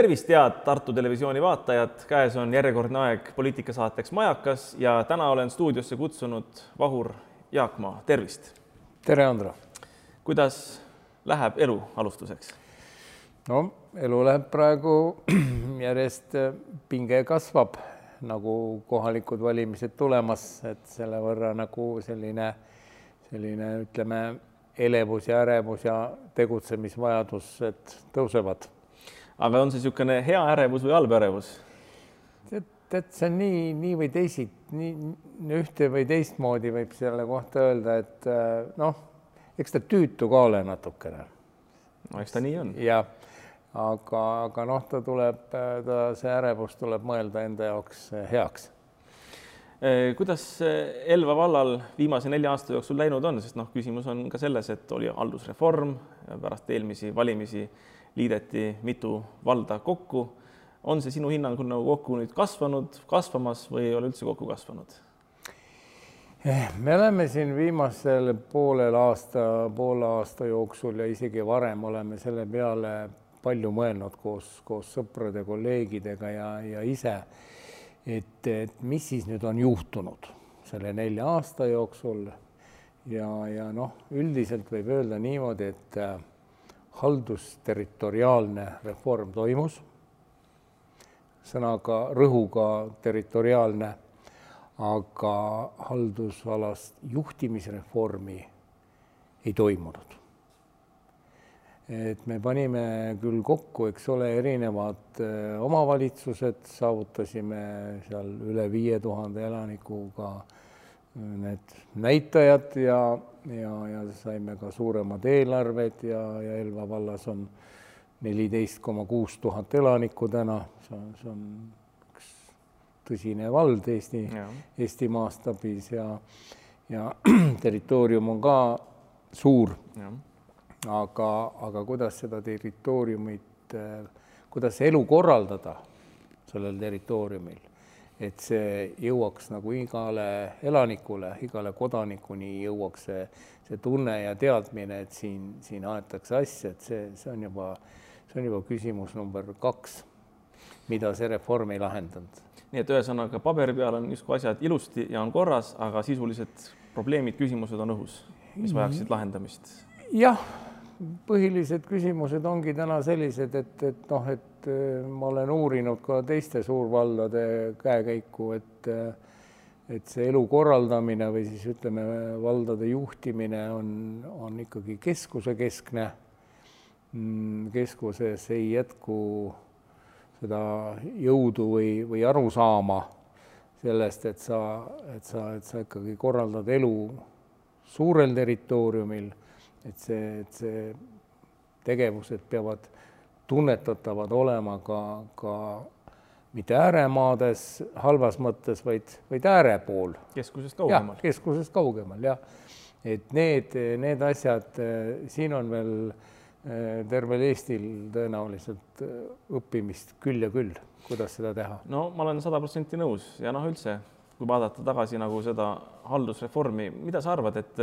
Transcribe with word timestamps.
tervist, 0.00 0.28
head 0.28 0.62
Tartu 0.64 0.92
Televisiooni 0.96 1.42
vaatajad, 1.42 2.06
käes 2.08 2.36
on 2.40 2.54
järjekordne 2.54 2.98
aeg 2.98 3.26
poliitikasaateks 3.36 4.12
Majakas 4.16 4.62
ja 4.80 4.94
täna 5.04 5.26
olen 5.28 5.50
stuudiosse 5.50 5.96
kutsunud 5.96 6.62
Vahur 6.78 7.10
Jaakmaa, 7.52 8.02
tervist. 8.06 8.54
tere, 9.04 9.26
Andro. 9.26 9.52
kuidas 10.24 10.80
läheb 11.24 11.58
elu 11.58 11.82
alustuseks? 11.96 12.54
no 13.48 13.74
elu 13.96 14.22
läheb 14.24 14.48
praegu 14.50 14.96
järjest, 15.86 16.32
pinge 16.88 17.24
kasvab 17.24 17.76
nagu 18.20 18.56
kohalikud 18.88 19.40
valimised 19.40 19.98
tulemas, 20.00 20.64
et 20.64 20.84
selle 20.96 21.20
võrra 21.20 21.52
nagu 21.54 21.92
selline, 22.00 22.54
selline 23.28 23.72
ütleme, 23.84 24.24
elevus 24.78 25.28
ja 25.28 25.44
ärevus 25.44 25.84
ja 25.84 26.02
tegutsemisvajadus, 26.34 27.56
et 27.68 27.98
tõusevad 28.16 28.79
aga 29.40 29.60
on 29.64 29.72
see 29.72 29.80
niisugune 29.80 30.20
hea 30.26 30.40
ärevus 30.52 30.84
või 30.86 30.96
halb 30.96 31.18
ärevus? 31.20 31.50
tead, 32.90 33.06
see 33.14 33.28
on 33.28 33.36
nii, 33.38 33.60
nii 33.78 33.92
või 34.00 34.08
teisiti, 34.12 34.74
nii 34.74 35.60
ühte 35.60 35.86
või 35.92 36.02
teistmoodi 36.10 36.72
võib 36.74 36.96
selle 36.98 37.26
kohta 37.28 37.68
öelda, 37.68 38.00
et 38.02 38.26
noh, 38.80 38.98
eks 39.60 39.76
ta 39.76 39.82
tüütu 39.92 40.28
ka 40.30 40.42
ole 40.48 40.64
natukene. 40.66 41.22
no 42.10 42.24
eks 42.24 42.34
ta 42.34 42.42
nii 42.42 42.56
on. 42.64 42.74
jah, 42.82 43.06
aga, 43.78 44.24
aga 44.48 44.66
noh, 44.72 44.84
ta 44.90 45.00
tuleb, 45.06 45.46
ta, 45.52 46.02
see 46.18 46.34
ärevus 46.34 46.76
tuleb 46.80 47.06
mõelda 47.06 47.46
enda 47.46 47.70
jaoks 47.70 48.10
heaks 48.32 48.70
kuidas 50.16 50.42
Elva 51.08 51.32
vallal 51.38 51.78
viimase 51.96 52.28
nelja 52.28 52.50
aasta 52.52 52.74
jooksul 52.74 52.98
läinud 53.00 53.24
on, 53.24 53.38
sest 53.40 53.56
noh, 53.56 53.70
küsimus 53.72 54.04
on 54.12 54.26
ka 54.28 54.36
selles, 54.36 54.68
et 54.74 54.92
oli 54.92 55.08
haldusreform 55.08 55.94
pärast 56.42 56.68
eelmisi 56.74 57.14
valimisi 57.16 57.62
liideti 58.16 58.76
mitu 58.82 59.22
valda 59.44 59.78
kokku. 59.78 60.28
on 60.84 61.02
see 61.02 61.12
sinu 61.12 61.28
hinnangul 61.28 61.66
nagu 61.68 61.84
kokku 61.84 62.16
nüüd 62.16 62.30
kasvanud, 62.32 63.02
kasvamas 63.06 63.66
või 63.70 63.90
ei 63.90 63.94
ole 63.94 64.08
üldse 64.08 64.24
kokku 64.24 64.46
kasvanud? 64.48 64.94
Eh, 66.44 66.70
me 66.78 66.94
oleme 66.96 67.26
siin 67.28 67.52
viimasel 67.56 68.32
poolel 68.52 68.94
aasta, 68.96 69.70
poole 69.76 70.06
aasta 70.06 70.46
jooksul 70.48 71.02
ja 71.02 71.06
isegi 71.06 71.44
varem 71.46 71.84
oleme 71.84 72.16
selle 72.18 72.46
peale 72.48 73.10
palju 73.42 73.72
mõelnud 73.76 74.16
koos, 74.22 74.48
koos 74.64 74.88
sõprade, 74.96 75.44
kolleegidega 75.44 76.30
ja, 76.32 76.48
ja 76.64 76.84
ise, 76.84 77.12
et, 78.06 78.46
et 78.46 78.80
mis 78.80 79.04
siis 79.12 79.28
nüüd 79.28 79.44
on 79.44 79.60
juhtunud 79.60 80.30
selle 80.70 80.94
nelja 80.96 81.28
aasta 81.28 81.66
jooksul 81.68 82.24
ja, 83.10 83.28
ja 83.50 83.68
noh, 83.76 83.92
üldiselt 84.16 84.68
võib 84.72 84.88
öelda 84.96 85.18
niimoodi, 85.20 85.70
et 85.74 86.00
haldusterritoriaalne 87.00 88.66
reform 88.84 89.32
toimus, 89.32 89.78
sõnaga 91.50 91.98
rõhuga 92.16 92.66
territoriaalne, 93.02 93.90
aga 94.80 95.34
haldusalast 95.88 97.02
juhtimisreformi 97.12 98.38
ei 99.44 99.52
toimunud. 99.52 100.16
et 101.90 102.20
me 102.30 102.36
panime 102.38 103.16
küll 103.18 103.40
kokku, 103.42 103.88
eks 103.90 104.04
ole, 104.14 104.28
erinevad 104.38 105.18
äh, 105.18 105.58
omavalitsused, 105.58 106.60
saavutasime 106.70 107.62
seal 108.06 108.28
üle 108.46 108.68
viie 108.70 109.00
tuhande 109.02 109.42
elanikuga 109.42 110.28
äh, 110.36 110.60
need 111.14 111.74
näitajad 111.94 112.76
ja 112.76 113.00
ja, 113.46 113.88
ja 113.88 114.12
saime 114.12 114.56
ka 114.56 114.70
suuremad 114.70 115.24
eelarved 115.24 116.02
ja, 116.02 116.20
ja 116.42 116.56
Elva 116.56 116.88
vallas 116.88 117.28
on 117.28 117.48
neliteist 118.20 118.78
koma 118.78 119.04
kuus 119.04 119.38
tuhat 119.38 119.74
elanikku 119.74 120.28
täna, 120.28 120.60
see 120.88 120.96
on, 120.96 121.06
see 121.22 121.30
on 121.30 121.44
üks 122.10 122.32
tõsine 123.08 123.52
vald 123.52 123.88
Eesti, 123.88 124.26
Eesti 124.78 125.08
mastaabis 125.08 125.92
ja, 125.92 126.06
ja 126.88 127.06
territoorium 127.62 128.28
on 128.36 128.40
ka 128.44 128.58
suur. 129.32 129.76
aga, 130.88 131.30
aga 131.60 131.84
kuidas 131.84 132.18
seda 132.18 132.42
territooriumit, 132.42 133.74
kuidas 134.50 134.80
elu 134.80 135.04
korraldada 135.04 135.76
sellel 136.50 136.78
territooriumil 136.80 137.69
et 138.20 138.42
see 138.44 138.90
jõuaks 139.00 139.48
nagu 139.54 139.72
igale 139.72 140.26
elanikule, 140.66 141.32
igale 141.46 141.72
kodanikuni 141.76 142.58
jõuaks 142.66 143.06
see, 143.08 143.24
see 143.68 143.80
tunne 143.80 144.16
ja 144.22 144.34
teadmine, 144.38 145.00
et 145.06 145.16
siin, 145.16 145.54
siin 145.64 145.86
aetakse 145.88 146.36
asja, 146.42 146.74
et 146.74 146.84
see, 146.84 147.02
see 147.16 147.32
on 147.32 147.46
juba, 147.48 147.72
see 148.30 148.42
on 148.42 148.48
juba 148.50 148.62
küsimus 148.68 149.16
number 149.16 149.48
kaks, 149.62 150.02
mida 150.92 151.14
see 151.16 151.30
reform 151.32 151.72
ei 151.72 151.80
lahendanud. 151.80 152.42
nii 152.70 152.84
et 152.84 152.90
ühesõnaga 152.92 153.40
paberi 153.42 153.74
peal 153.74 153.96
on 153.98 154.10
justkui 154.12 154.36
asjad 154.36 154.60
ilusti 154.62 155.08
ja 155.10 155.22
on 155.24 155.32
korras, 155.34 155.72
aga 155.78 156.04
sisulised 156.06 156.68
probleemid, 156.94 157.38
küsimused 157.40 157.80
on 157.80 157.96
õhus, 157.96 158.20
mis 158.54 158.74
vajaksid 158.76 159.10
lahendamist. 159.10 159.72
jah 160.12 160.38
põhilised 161.26 161.86
küsimused 161.88 162.44
ongi 162.44 162.74
täna 162.76 163.00
sellised, 163.02 163.54
et, 163.56 163.82
et 163.88 164.06
noh, 164.10 164.28
et 164.28 164.68
äh, 164.68 165.08
ma 165.08 165.30
olen 165.32 165.50
uurinud 165.50 166.02
ka 166.04 166.20
teiste 166.28 166.62
suurvaldade 166.66 167.44
käekäiku, 167.80 168.52
et 168.58 168.90
äh, 168.92 169.10
et 169.90 170.06
see 170.06 170.28
elu 170.30 170.40
korraldamine 170.46 171.26
või 171.34 171.44
siis 171.48 171.64
ütleme, 171.72 172.02
valdade 172.42 172.86
juhtimine 172.92 173.62
on, 173.74 173.88
on 174.46 174.60
ikkagi 174.62 175.00
keskuse 175.02 175.56
keskne. 175.58 176.06
Mm, 177.10 177.72
keskuses 177.74 178.44
ei 178.54 178.68
jätku 178.76 179.16
seda 180.38 180.60
jõudu 181.18 181.66
või, 181.72 181.88
või 182.06 182.22
arusaama 182.22 183.00
sellest, 183.82 184.28
et 184.30 184.38
sa, 184.38 184.60
et 185.16 185.26
sa, 185.26 185.48
et 185.58 185.66
sa 185.66 185.82
ikkagi 185.82 186.14
korraldad 186.20 186.70
elu 186.70 186.94
suurel 187.90 188.36
territooriumil 188.36 189.32
et 189.88 189.98
see, 189.98 190.40
et 190.42 190.58
see 190.60 190.82
tegevused 191.86 192.42
peavad 192.50 192.84
tunnetatavad 193.50 194.32
olema 194.32 194.76
ka, 194.84 195.00
ka 195.38 195.54
mitte 196.56 196.76
ääremaades 196.76 197.64
halvas 198.02 198.38
mõttes, 198.42 198.82
vaid, 198.86 199.16
vaid 199.30 199.46
ääre 199.46 199.78
pool. 199.86 200.14
keskusest 200.34 200.78
kaugemal. 200.78 201.16
keskusest 201.22 201.72
kaugemal 201.74 202.22
jah, 202.24 202.38
et 203.04 203.32
need, 203.36 203.74
need 204.02 204.22
asjad, 204.26 204.78
siin 205.32 205.54
on 205.56 205.72
veel 205.72 205.92
eh, 206.10 207.02
tervel 207.10 207.48
Eestil 207.48 207.88
tõenäoliselt 208.14 209.04
eh, 209.06 209.18
õppimist 209.58 210.16
küll 210.22 210.46
ja 210.46 210.52
küll, 210.54 210.74
kuidas 211.08 211.38
seda 211.38 211.54
teha. 211.56 211.80
no 211.90 212.08
ma 212.14 212.28
olen 212.28 212.42
sada 212.44 212.62
protsenti 212.62 213.00
nõus 213.00 213.36
ja 213.42 213.54
noh, 213.54 213.66
üldse 213.70 213.98
kui 214.40 214.48
vaadata 214.48 214.80
tagasi 214.80 215.18
nagu 215.20 215.42
seda 215.44 215.74
haldusreformi, 216.08 216.86
mida 216.96 217.20
sa 217.20 217.34
arvad, 217.34 217.58
et 217.60 217.80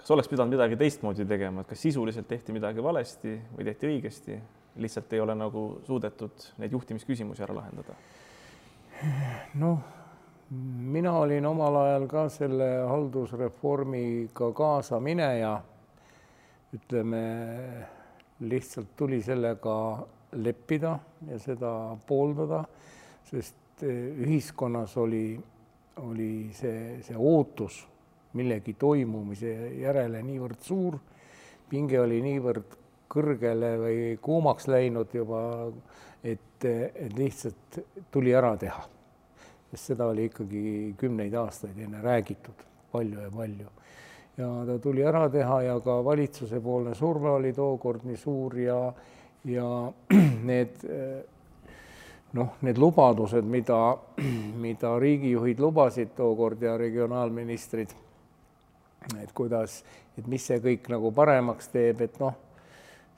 kas 0.00 0.10
oleks 0.10 0.30
pidanud 0.32 0.56
midagi 0.56 0.78
teistmoodi 0.80 1.26
tegema, 1.28 1.60
et 1.60 1.70
kas 1.70 1.82
sisuliselt 1.84 2.28
tehti 2.28 2.54
midagi 2.56 2.82
valesti 2.82 3.36
või 3.52 3.66
tehti 3.68 3.88
õigesti, 3.90 4.38
lihtsalt 4.80 5.12
ei 5.12 5.20
ole 5.20 5.36
nagu 5.36 5.64
suudetud 5.86 6.46
neid 6.62 6.72
juhtimisküsimusi 6.72 7.44
ära 7.44 7.56
lahendada? 7.58 7.96
noh, 9.60 9.80
mina 10.94 11.12
olin 11.20 11.46
omal 11.48 11.76
ajal 11.82 12.06
ka 12.08 12.26
selle 12.32 12.68
haldusreformiga 12.88 14.50
kaasamineja. 14.56 15.60
ütleme, 16.74 17.20
lihtsalt 18.40 18.92
tuli 18.96 19.22
sellega 19.22 19.76
leppida 20.32 20.98
ja 21.26 21.38
seda 21.42 21.72
pooldada, 22.06 22.64
sest 23.26 23.82
ühiskonnas 23.82 24.96
oli, 24.96 25.40
oli 26.06 26.50
see, 26.54 27.00
see 27.02 27.16
ootus 27.16 27.80
millegi 28.38 28.74
toimumise 28.78 29.52
järele 29.80 30.22
niivõrd 30.22 30.60
suur, 30.62 30.98
pinge 31.70 31.98
oli 32.00 32.20
niivõrd 32.22 32.76
kõrgele 33.10 33.72
või 33.80 33.98
kuumaks 34.22 34.68
läinud 34.70 35.14
juba, 35.14 35.42
et, 36.22 36.64
et 36.66 37.16
lihtsalt 37.16 37.80
tuli 38.12 38.34
ära 38.36 38.54
teha. 38.56 38.86
sest 39.70 39.92
seda 39.92 40.06
oli 40.10 40.24
ikkagi 40.26 40.94
kümneid 40.98 41.34
aastaid 41.34 41.78
enne 41.78 42.02
räägitud, 42.02 42.64
palju 42.92 43.20
ja 43.20 43.30
palju. 43.30 43.68
ja 44.36 44.48
ta 44.66 44.78
tuli 44.78 45.02
ära 45.02 45.28
teha 45.28 45.62
ja 45.62 45.80
ka 45.80 46.04
valitsusepoolne 46.04 46.94
surve 46.94 47.30
oli 47.30 47.52
tookord 47.52 48.04
nii 48.04 48.16
suur 48.16 48.58
ja, 48.58 48.92
ja 49.44 49.92
need 50.50 50.86
noh, 52.32 52.54
need 52.62 52.78
lubadused, 52.78 53.44
mida, 53.44 53.96
mida 54.66 54.94
riigijuhid 54.98 55.58
lubasid 55.60 56.14
tookord 56.16 56.62
ja 56.62 56.76
regionaalministrid 56.78 57.94
et 59.22 59.32
kuidas, 59.34 59.80
et 60.18 60.26
mis 60.26 60.44
see 60.44 60.60
kõik 60.62 60.90
nagu 60.92 61.12
paremaks 61.16 61.70
teeb, 61.72 62.04
et 62.06 62.20
noh, 62.20 62.36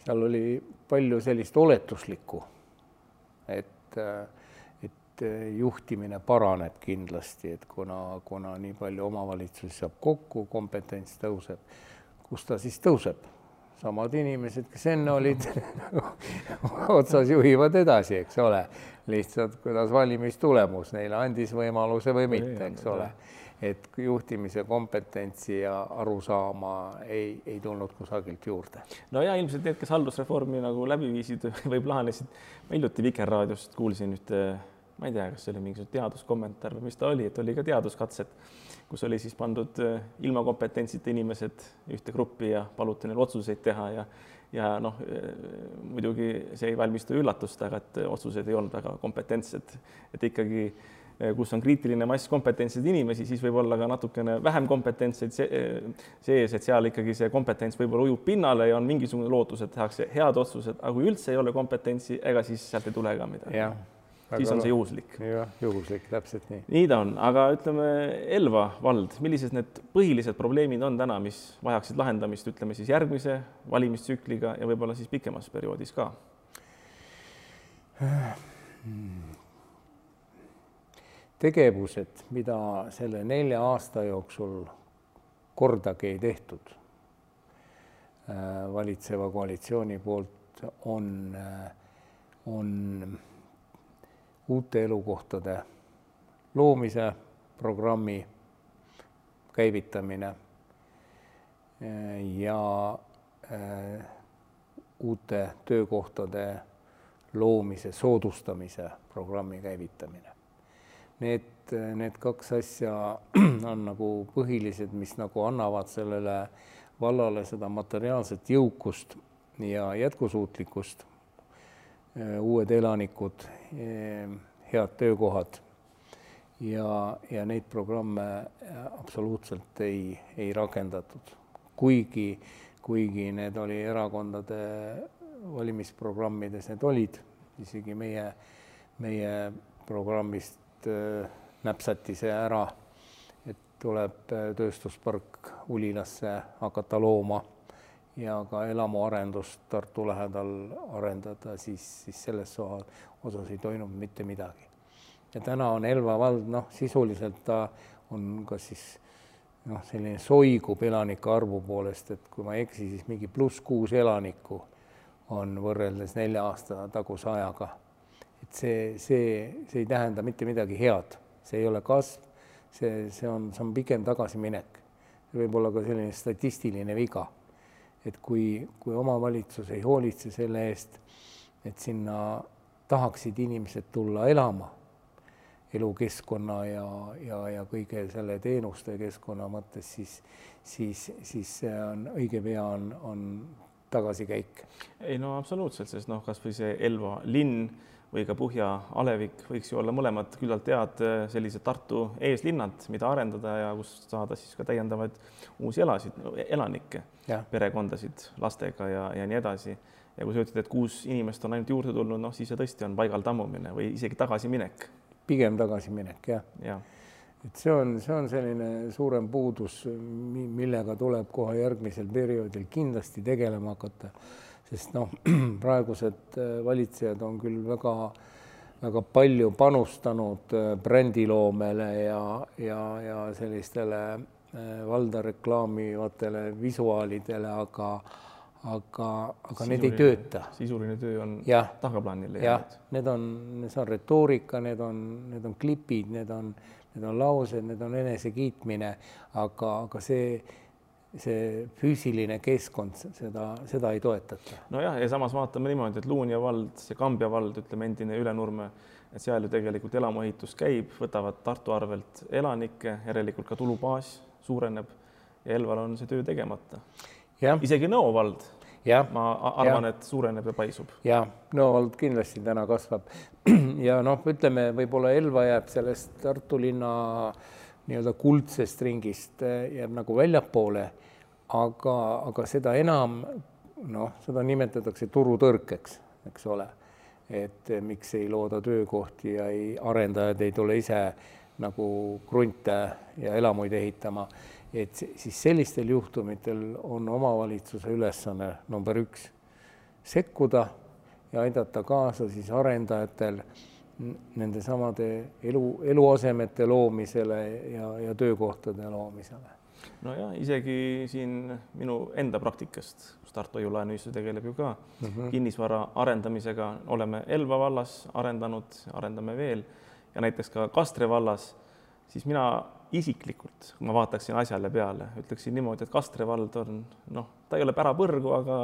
seal 0.05 0.27
oli 0.29 0.45
palju 0.89 1.21
sellist 1.25 1.57
oletuslikku, 1.57 2.43
et, 3.49 3.99
et 4.83 5.25
juhtimine 5.59 6.21
paraneb 6.27 6.79
kindlasti, 6.83 7.57
et 7.57 7.67
kuna, 7.69 8.21
kuna 8.25 8.57
nii 8.63 8.75
palju 8.79 9.07
omavalitsusi 9.07 9.83
saab 9.83 10.01
kokku, 10.01 10.47
kompetents 10.51 11.19
tõuseb, 11.23 11.71
kus 12.29 12.49
ta 12.49 12.59
siis 12.63 12.81
tõuseb? 12.83 13.31
samad 13.83 14.15
inimesed, 14.15 14.69
kes 14.71 14.85
enne 14.93 15.11
olid 15.11 15.43
otsas 16.99 17.31
juhivad 17.31 17.75
edasi, 17.81 18.21
eks 18.23 18.39
ole. 18.39 18.61
lihtsalt 19.11 19.57
kuidas 19.65 19.91
valimistulemus 19.91 20.93
neile 20.95 21.17
andis 21.19 21.51
võimaluse 21.51 22.15
või 22.15 22.29
mitte, 22.31 22.69
eks 22.69 22.87
ole. 22.87 23.09
Et 23.63 23.89
juhtimise 23.97 24.65
kompetentsi 24.67 25.61
ja 25.61 25.75
arusaama 26.03 26.75
ei, 27.07 27.37
ei 27.47 27.61
tulnud 27.61 27.93
kusagilt 27.99 28.47
juurde. 28.47 28.83
no 29.11 29.23
ja 29.23 29.37
ilmselt 29.39 29.65
need, 29.65 29.79
kes 29.79 29.95
haldusreformi 29.95 30.61
nagu 30.65 30.87
läbi 30.89 31.13
viisid 31.15 31.47
või 31.73 31.83
plaanisid, 31.85 32.27
ma 32.69 32.77
hiljuti 32.77 33.07
Vikerraadiost 33.07 33.79
kuulsin 33.79 34.17
ühte 34.19 34.43
ma 35.03 35.09
ei 35.09 35.15
tea, 35.15 35.31
kas 35.35 35.47
see 35.47 35.55
oli 35.55 35.63
mingisugune 35.65 35.93
teaduskommentaar 35.97 36.77
või 36.79 36.87
mis 36.87 36.99
ta 36.99 37.09
oli, 37.11 37.27
et 37.27 37.39
oli 37.43 37.55
ka 37.57 37.65
teaduskatset, 37.67 38.35
kus 38.91 39.03
oli 39.09 39.19
siis 39.19 39.35
pandud 39.35 39.81
äh, 39.83 40.03
ilma 40.27 40.45
kompetentsita 40.47 41.11
inimesed 41.11 41.65
ühte 41.97 42.15
gruppi 42.15 42.53
ja 42.53 42.63
paluti 42.77 43.11
neil 43.11 43.23
otsuseid 43.25 43.63
teha 43.65 43.89
ja 43.97 44.07
ja 44.53 44.75
noh, 44.85 44.99
äh, 45.07 45.31
muidugi 45.91 46.29
see 46.61 46.71
ei 46.71 46.79
valmista 46.79 47.17
üllatust, 47.17 47.63
aga 47.67 47.81
et 47.81 48.03
otsused 48.05 48.49
ei 48.49 48.59
olnud 48.59 48.75
väga 48.75 48.99
kompetentsed, 49.03 49.79
et 50.15 50.27
ikkagi 50.29 50.67
kus 51.37 51.53
on 51.55 51.63
kriitiline 51.63 52.07
mass 52.09 52.29
kompetentseid 52.31 52.87
inimesi, 52.89 53.27
siis 53.29 53.43
võib 53.45 53.61
olla 53.63 53.79
ka 53.79 53.89
natukene 53.91 54.39
vähem 54.43 54.67
kompetentseid 54.71 55.35
sees, 55.37 56.55
et 56.55 56.67
seal 56.67 56.91
ikkagi 56.91 57.15
see 57.19 57.31
kompetents 57.33 57.79
võib-olla 57.79 58.09
ujub 58.09 58.25
pinnale 58.27 58.71
ja 58.73 58.77
on 58.79 58.89
mingisugune 58.89 59.31
lootus, 59.31 59.63
et 59.63 59.75
tehakse 59.75 60.09
head 60.15 60.43
otsused, 60.43 60.79
aga 60.81 60.95
kui 60.97 61.09
üldse 61.11 61.35
ei 61.35 61.41
ole 61.41 61.55
kompetentsi, 61.55 62.21
ega 62.23 62.45
siis 62.47 62.65
sealt 62.71 62.89
ei 62.91 62.97
tule 62.97 63.17
ka 63.19 63.29
midagi 63.31 63.65
siis 64.37 64.53
on 64.53 64.63
see 64.63 64.71
juhuslik. 64.71 65.17
jah, 65.21 65.49
juhuslik, 65.61 66.07
täpselt 66.11 66.49
nii. 66.51 66.63
nii 66.73 66.89
ta 66.91 66.99
on, 67.05 67.13
aga 67.21 67.47
ütleme, 67.57 67.89
Elva 68.39 68.65
vald, 68.83 69.19
millised 69.25 69.55
need 69.57 69.83
põhilised 69.95 70.37
probleemid 70.39 70.83
on 70.87 70.97
täna, 71.01 71.19
mis 71.23 71.41
vajaksid 71.65 72.01
lahendamist, 72.01 72.49
ütleme 72.53 72.77
siis 72.79 72.91
järgmise 72.93 73.41
valimistsükliga 73.71 74.57
ja 74.61 74.71
võib-olla 74.71 74.97
siis 74.99 75.11
pikemas 75.13 75.51
perioodis 75.53 75.95
ka? 75.97 76.11
Tegevused, 81.43 82.23
mida 82.31 82.57
selle 82.95 83.25
nelja 83.25 83.63
aasta 83.67 84.05
jooksul 84.05 84.65
kordagi 85.55 86.07
ei 86.07 86.19
tehtud 86.19 86.71
äh, 86.71 88.37
valitseva 88.73 89.31
koalitsiooni 89.31 89.99
poolt, 89.99 90.63
on, 90.85 91.37
äh, 91.37 91.71
on 92.47 93.19
uute 94.49 94.85
elukohtade 94.85 95.59
loomise 96.55 97.13
programmi 97.59 98.27
käivitamine 99.53 100.35
ja 102.37 102.99
äh, 103.53 104.05
uute 105.01 105.51
töökohtade 105.65 106.61
loomise 107.35 107.93
soodustamise 107.93 108.91
programmi 109.15 109.61
käivitamine. 109.63 110.32
Need, 111.23 111.75
need 111.95 112.17
kaks 112.19 112.53
asja 112.59 112.93
on 113.73 113.85
nagu 113.87 114.13
põhilised, 114.35 114.95
mis 114.99 115.15
nagu 115.21 115.45
annavad 115.47 115.91
sellele 115.93 116.37
vallale 117.01 117.45
seda 117.47 117.69
materiaalset 117.71 118.51
jõukust 118.51 119.17
ja 119.63 119.93
jätkusuutlikkust. 119.95 121.05
Äh, 122.17 122.41
uued 122.45 122.71
elanikud, 122.71 123.47
äh, 123.73 124.31
head 124.73 124.97
töökohad. 125.01 125.61
Ja, 126.61 127.17
ja 127.31 127.45
neid 127.47 127.65
programme 127.71 128.23
äh, 128.23 128.85
absoluutselt 129.01 129.81
ei, 129.81 130.19
ei 130.37 130.53
rakendatud, 130.53 131.33
kuigi, 131.77 132.39
kuigi 132.83 133.31
need 133.33 133.57
oli 133.57 133.81
erakondade 133.83 134.59
valimisprogrammides, 135.55 136.69
need 136.71 136.85
olid, 136.87 137.19
isegi 137.65 137.97
meie, 137.99 138.29
meie 139.03 139.33
programmist 139.89 140.62
näpsati 141.63 142.15
see 142.19 142.33
ära, 142.33 142.67
et 143.47 143.59
tuleb 143.83 144.25
tööstuspark 144.57 145.51
Ulilasse 145.69 146.35
hakata 146.61 147.01
looma 147.01 147.43
ja 148.17 148.45
ka 148.51 148.67
elamuarendust 148.67 149.61
Tartu 149.69 150.07
lähedal 150.09 150.51
arendada, 150.93 151.57
siis, 151.57 152.05
siis 152.05 152.25
selles 152.25 152.57
osas 152.61 153.51
ei 153.51 153.59
toimunud 153.59 153.99
mitte 153.99 154.25
midagi. 154.25 154.69
ja 155.35 155.41
täna 155.41 155.71
on 155.71 155.85
Elva 155.85 156.19
vald, 156.19 156.45
noh, 156.47 156.67
sisuliselt 156.71 157.45
ta 157.45 157.69
on 158.11 158.45
kas 158.47 158.67
siis 158.67 158.99
noh, 159.65 159.83
selline 159.85 160.19
soigub 160.19 160.83
elanike 160.83 161.31
arvu 161.31 161.61
poolest, 161.67 162.11
et 162.11 162.29
kui 162.31 162.45
ma 162.45 162.55
ei 162.55 162.67
eksi, 162.67 162.89
siis 162.91 163.07
mingi 163.09 163.29
pluss 163.29 163.61
kuus 163.61 163.93
elanikku 163.93 164.61
on 165.33 165.57
võrreldes 165.65 166.17
nelja 166.19 166.45
aasta 166.45 166.89
taguse 166.93 167.31
ajaga. 167.31 167.69
Et 168.43 168.55
see, 168.55 168.79
see, 168.99 169.29
see 169.71 169.85
ei 169.85 169.87
tähenda 169.87 170.23
mitte 170.23 170.49
midagi 170.49 170.79
head, 170.79 171.19
see 171.47 171.63
ei 171.63 171.69
ole 171.69 171.81
kasv, 171.85 172.27
see, 172.71 173.07
see 173.11 173.29
on, 173.29 173.53
see 173.53 173.65
on 173.65 173.75
pigem 173.75 174.05
tagasiminek. 174.05 174.81
võib 175.33 175.55
olla 175.57 175.71
ka 175.73 175.81
selline 175.81 176.13
statistiline 176.13 176.95
viga 176.95 177.25
et 178.07 178.19
kui, 178.23 178.67
kui 178.81 178.95
omavalitsus 178.95 179.71
ei 179.71 179.83
hoolitse 179.83 180.31
selle 180.35 180.67
eest, 180.71 180.99
et 181.65 181.79
sinna 181.79 182.17
tahaksid 182.91 183.39
inimesed 183.39 183.93
tulla 183.95 184.27
elama 184.29 184.69
elukeskkonna 185.73 186.57
ja, 186.67 186.87
ja, 187.25 187.39
ja 187.49 187.63
kõige 187.69 188.05
selle 188.13 188.37
teenuste 188.45 188.99
keskkonna 189.01 189.47
mõttes, 189.49 189.89
siis, 189.95 190.19
siis, 190.65 191.07
siis 191.25 191.53
see 191.63 191.73
on 191.85 192.11
õige 192.13 192.43
pea 192.45 192.65
on, 192.75 192.91
on 193.09 193.23
tagasikäik. 193.93 194.65
ei 195.01 195.17
no 195.19 195.37
absoluutselt, 195.39 195.89
sest 195.89 196.11
noh, 196.13 196.21
kasvõi 196.27 196.53
see 196.57 196.75
Elva 196.81 197.21
linn 197.25 197.71
või 198.13 198.27
ka 198.29 198.35
Puhja 198.37 198.67
alevik 199.01 199.47
võiks 199.49 199.71
ju 199.73 199.79
olla 199.81 199.93
mõlemad 199.95 200.37
küllalt 200.41 200.69
head 200.69 201.01
äh, 201.05 201.15
sellised 201.33 201.65
Tartu 201.65 202.05
eeslinnad, 202.21 202.85
mida 202.93 203.09
arendada 203.09 203.57
ja 203.59 203.73
kust 203.79 204.11
saada 204.13 204.37
siis 204.37 204.53
ka 204.59 204.67
täiendavaid 204.69 205.17
uusi 205.65 205.83
elasid, 205.85 206.19
elanikke, 206.45 207.03
perekondasid 207.51 208.27
lastega 208.43 208.89
ja, 208.91 209.07
ja 209.17 209.27
nii 209.29 209.41
edasi. 209.41 209.77
ja 210.17 210.27
kui 210.29 210.35
sa 210.35 210.45
ütled, 210.45 210.61
et 210.61 210.69
kuus 210.69 211.03
inimest 211.09 211.45
on 211.49 211.57
ainult 211.57 211.71
juurde 211.73 211.95
tulnud, 211.97 212.21
noh, 212.21 212.35
siis 212.37 212.53
see 212.53 212.59
tõesti 212.61 212.85
on 212.85 212.97
paigal 212.97 213.25
tammumine 213.25 213.73
või 213.73 213.93
isegi 213.97 214.19
tagasiminek. 214.21 214.89
pigem 215.27 215.57
tagasiminek 215.57 216.29
jah 216.29 216.45
ja. 216.61 216.79
et 217.47 217.57
see 217.57 217.73
on, 217.73 217.99
see 218.01 218.15
on 218.15 218.29
selline 218.29 218.71
suurem 218.93 219.29
puudus, 219.29 219.87
millega 219.89 220.97
tuleb 221.01 221.33
kohe 221.33 221.57
järgmisel 221.63 222.13
perioodil 222.13 222.69
kindlasti 222.69 223.23
tegelema 223.25 223.73
hakata 223.73 224.13
sest 224.73 224.95
noh, 224.97 225.11
praegused 225.63 226.39
äh, 226.41 226.65
valitsejad 226.65 227.23
on 227.23 227.39
küll 227.41 227.61
väga, 227.67 227.95
väga 228.83 229.05
palju 229.13 229.51
panustanud 229.59 230.57
äh, 230.57 230.73
brändiloomele 230.81 231.91
ja, 232.03 232.25
ja, 232.59 232.83
ja 233.05 233.19
sellistele 233.37 234.03
äh, 234.15 234.83
valda 234.89 235.23
reklaamivatele 235.29 236.49
visuaalidele, 236.61 237.57
aga 237.67 237.95
aga, 238.63 239.09
aga 239.43 239.65
sisuline, 239.65 239.75
need 239.75 239.85
ei 239.89 239.97
tööta. 239.99 240.45
sisuline 240.55 240.97
töö 240.97 241.17
on 241.25 241.33
tagaplaanile 241.83 242.39
jäänud. 242.45 242.77
Need 242.95 243.09
on, 243.11 243.25
see 243.67 243.81
on 243.83 243.89
retoorika, 243.89 244.61
need 244.63 244.81
on, 244.81 245.01
need 245.33 245.49
on 245.49 245.57
klipid, 245.59 246.13
need 246.15 246.31
on, 246.31 246.53
need 246.95 247.07
on 247.09 247.19
laused, 247.19 247.65
need 247.67 247.83
on 247.83 247.97
enesekiitmine, 247.99 248.93
aga, 249.43 249.73
aga 249.89 250.03
see 250.05 250.37
see 251.21 251.67
füüsiline 251.77 252.39
keskkond, 252.43 252.97
seda, 253.19 253.53
seda 253.69 253.93
ei 253.93 254.01
toetata. 254.01 254.57
nojah, 254.73 254.97
ja 255.01 255.09
samas 255.13 255.35
vaatame 255.37 255.73
niimoodi, 255.73 256.01
et 256.01 256.09
Luunja 256.09 256.41
vald, 256.41 256.73
see 256.81 256.97
Kambja 256.97 257.29
vald, 257.31 257.59
ütleme 257.61 257.91
endine 257.91 258.17
Ülenurme, 258.21 258.71
et 259.13 259.21
seal 259.21 259.45
ju 259.45 259.53
tegelikult 259.53 259.95
elamuehitus 260.01 260.57
käib, 260.57 260.95
võtavad 261.01 261.43
Tartu 261.45 261.77
arvelt 261.77 262.25
elanikke, 262.33 262.99
järelikult 263.07 263.51
ka 263.51 263.59
tulubaas 263.61 264.15
suureneb 264.47 264.89
ja 265.45 265.55
Elval 265.59 265.85
on 265.85 265.97
see 266.01 266.09
töö 266.09 266.25
tegemata. 266.25 266.81
isegi 267.61 267.91
Nõo 267.91 268.13
vald, 268.15 268.45
ma 269.13 269.27
arvan, 269.53 269.91
et 269.91 270.03
suureneb 270.03 270.47
ja 270.47 270.53
paisub. 270.57 270.97
ja 271.05 271.27
Nõo 271.53 271.73
vald 271.77 271.97
kindlasti 272.01 272.41
täna 272.41 272.65
kasvab 272.67 273.11
ja 273.89 274.01
noh, 274.03 274.23
ütleme 274.33 274.71
võib-olla 274.73 275.13
Elva 275.13 275.45
jääb 275.45 275.69
sellest 275.69 276.17
Tartu 276.23 276.61
linna 276.63 276.93
nii-öelda 277.87 278.13
kuldsest 278.19 278.83
ringist 278.83 279.43
jääb 279.43 279.95
nagu 279.97 280.17
väljapoole 280.17 280.85
aga, 281.53 281.97
aga 282.29 282.47
seda 282.49 282.75
enam 282.81 283.21
noh, 283.93 284.15
seda 284.25 284.45
nimetatakse 284.47 285.09
turutõrkeks, 285.13 285.99
eks 286.31 286.47
ole. 286.47 286.69
et 287.33 287.71
miks 287.81 288.11
ei 288.19 288.27
looda 288.29 288.59
töökohti 288.61 289.35
ja 289.39 289.47
ei, 289.49 289.79
arendajad 289.79 290.41
ei 290.45 290.53
tule 290.53 290.75
ise 290.77 290.99
nagu 291.63 291.87
krunte 292.29 292.75
ja 293.17 293.35
elamuid 293.39 293.73
ehitama, 293.73 294.27
et 294.75 294.95
siis 294.95 295.39
sellistel 295.43 295.89
juhtumitel 295.89 296.75
on 296.83 297.09
omavalitsuse 297.09 297.89
ülesanne 297.95 298.51
number 298.69 299.01
üks 299.01 299.31
sekkuda 300.05 300.67
ja 301.33 301.41
aidata 301.47 301.83
kaasa 301.83 302.29
siis 302.29 302.51
arendajatel 302.51 303.41
nendesamade 304.37 305.09
elu, 305.43 305.81
eluasemete 305.85 306.67
loomisele 306.67 307.43
ja, 307.73 307.99
ja 307.99 308.15
töökohtade 308.15 308.89
loomisele 308.91 309.63
nojah, 310.03 310.35
isegi 310.39 311.07
siin 311.11 311.53
minu 311.79 311.97
enda 312.19 312.41
praktikast, 312.43 313.07
kus 313.23 313.35
Tartu 313.35 313.61
Hoiu-laenuühistu 313.61 314.13
tegeleb 314.15 314.45
ju 314.45 314.55
ka 314.55 314.75
mm 314.75 315.09
-hmm. 315.09 315.31
kinnisvara 315.31 315.89
arendamisega, 315.95 316.75
oleme 316.87 317.23
Elva 317.27 317.59
vallas 317.59 318.09
arendanud, 318.15 318.65
arendame 318.93 319.37
veel 319.37 319.65
ja 320.15 320.21
näiteks 320.21 320.51
ka 320.51 320.69
Kastre 320.69 321.09
vallas, 321.09 321.57
siis 322.09 322.27
mina 322.27 322.65
isiklikult, 322.93 323.73
kui 323.79 323.87
ma 323.89 323.95
vaataksin 323.97 324.37
asjale 324.37 324.71
peale, 324.71 325.09
ütleksin 325.23 325.55
niimoodi, 325.57 325.87
et 325.87 325.93
Kastre 325.93 326.27
vald 326.29 326.57
on 326.61 326.83
noh, 327.17 327.31
ta 327.49 327.57
ei 327.57 327.65
ole 327.65 327.73
pärapõrgu, 327.77 328.35
aga 328.37 328.59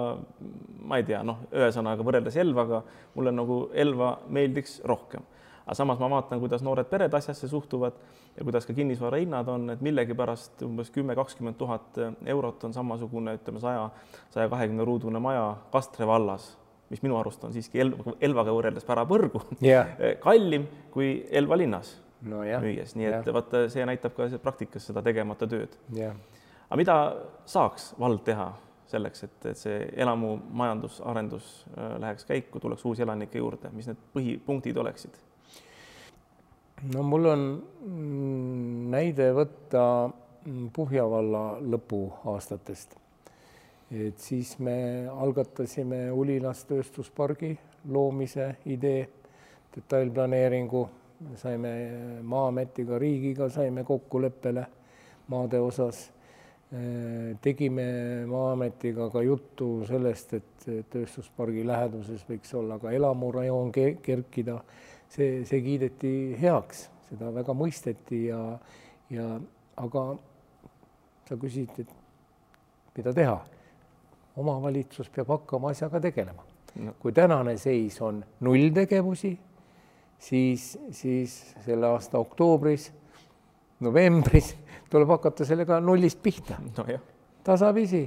ma 0.89 1.01
ei 1.01 1.07
tea, 1.09 1.23
noh, 1.27 1.47
ühesõnaga 1.55 2.05
võrreldes 2.05 2.37
Elvaga 2.41 2.83
mulle 3.17 3.33
nagu 3.33 3.67
Elva 3.73 4.15
meeldiks 4.29 4.81
rohkem 4.89 5.25
aga 5.69 5.77
samas 5.77 5.99
ma 6.01 6.09
vaatan, 6.09 6.41
kuidas 6.41 6.63
noored 6.65 6.89
pered 6.89 7.13
asjasse 7.13 7.49
suhtuvad 7.49 7.97
ja 8.37 8.45
kuidas 8.45 8.65
ka 8.65 8.73
kinnisvara 8.73 9.19
hinnad 9.21 9.49
on, 9.53 9.69
et 9.75 9.83
millegipärast 9.85 10.63
umbes 10.65 10.89
kümme, 10.95 11.13
kakskümmend 11.19 11.59
tuhat 11.61 12.01
eurot 12.25 12.65
on 12.65 12.73
samasugune, 12.73 13.35
ütleme 13.37 13.61
saja, 13.61 13.91
saja 14.33 14.49
kahekümne 14.49 14.87
ruudune 14.89 15.21
maja 15.21 15.51
Kastre 15.73 16.09
vallas, 16.09 16.55
mis 16.89 17.05
minu 17.05 17.19
arust 17.21 17.45
on 17.45 17.53
siiski 17.53 17.85
Elva, 17.85 18.17
Elvaga 18.25 18.55
võrreldes 18.57 18.89
pärapõrgu 18.89 19.45
yeah. 19.61 19.93
kallim 20.25 20.65
kui 20.95 21.19
Elva 21.29 21.61
linnas 21.61 21.99
no, 22.23 22.43
müües, 22.43 22.97
nii 22.99 23.07
et 23.07 23.15
yeah. 23.21 23.35
vaata, 23.35 23.67
see 23.73 23.85
näitab 23.87 24.17
ka 24.17 24.29
praktikas 24.43 24.89
seda 24.91 25.03
tegemata 25.07 25.47
tööd 25.51 25.77
aga 26.69 26.81
mida 26.81 26.97
saaks 27.49 27.93
vald 28.01 28.25
teha 28.27 28.51
selleks, 28.89 29.25
et, 29.27 29.39
et 29.51 29.59
see 29.61 29.81
elamumajandusarendus 30.01 31.49
äh, 31.75 31.97
läheks 32.01 32.25
käiku, 32.29 32.61
tuleks 32.61 32.85
uusi 32.89 33.05
elanikke 33.05 33.41
juurde, 33.41 33.71
mis 33.77 33.89
need 33.91 34.01
põhipunktid 34.15 34.81
oleksid? 34.81 35.19
no 36.95 37.03
mul 37.03 37.27
on 37.33 37.45
mm, 37.59 38.89
näide 38.93 39.33
võtta 39.37 39.83
mm, 40.09 40.71
Puhja 40.75 41.05
valla 41.11 41.59
lõpuaastatest. 41.61 42.97
et 43.91 44.19
siis 44.21 44.57
me 44.59 45.09
algatasime 45.11 46.07
Ulilas 46.13 46.65
tööstuspargi 46.69 47.57
loomise 47.89 48.55
idee, 48.67 49.09
detailplaneeringu, 49.75 50.89
saime 51.37 51.73
Maa-ametiga, 52.23 52.99
riigiga 52.99 53.49
saime 53.51 53.85
kokkuleppele 53.85 54.67
maade 55.29 55.61
osas. 55.61 56.11
tegime 57.41 57.85
Maa-ametiga 58.29 59.09
ka 59.11 59.23
juttu 59.23 59.87
sellest, 59.89 60.35
et 60.35 60.67
tööstuspargi 60.93 61.65
läheduses 61.67 62.27
võiks 62.29 62.53
olla 62.55 62.79
ka 62.79 62.93
elamurajoon 62.93 63.73
kerkida 63.73 64.59
see, 65.09 65.45
see 65.49 65.63
kiideti 65.65 66.13
heaks, 66.41 66.89
seda 67.09 67.33
väga 67.35 67.55
mõisteti 67.57 68.27
ja, 68.27 68.43
ja 69.11 69.29
aga 69.81 70.05
sa 71.29 71.37
küsisid, 71.41 71.81
et 71.81 72.99
mida 72.99 73.15
teha. 73.17 73.39
omavalitsus 74.39 75.09
peab 75.11 75.33
hakkama 75.33 75.73
asjaga 75.73 75.99
tegelema 76.01 76.45
no.. 76.85 76.93
kui 77.01 77.13
tänane 77.13 77.57
seis 77.59 77.97
on 78.03 78.21
nulltegevusi, 78.41 79.33
siis, 80.19 80.71
siis 80.91 81.35
selle 81.65 81.87
aasta 81.87 82.19
oktoobris, 82.19 82.91
novembris 83.81 84.55
tuleb 84.91 85.09
hakata 85.17 85.47
sellega 85.49 85.81
nullist 85.81 86.23
pihta 86.23 86.59
no. 86.63 86.87
tasapisi 87.45 88.07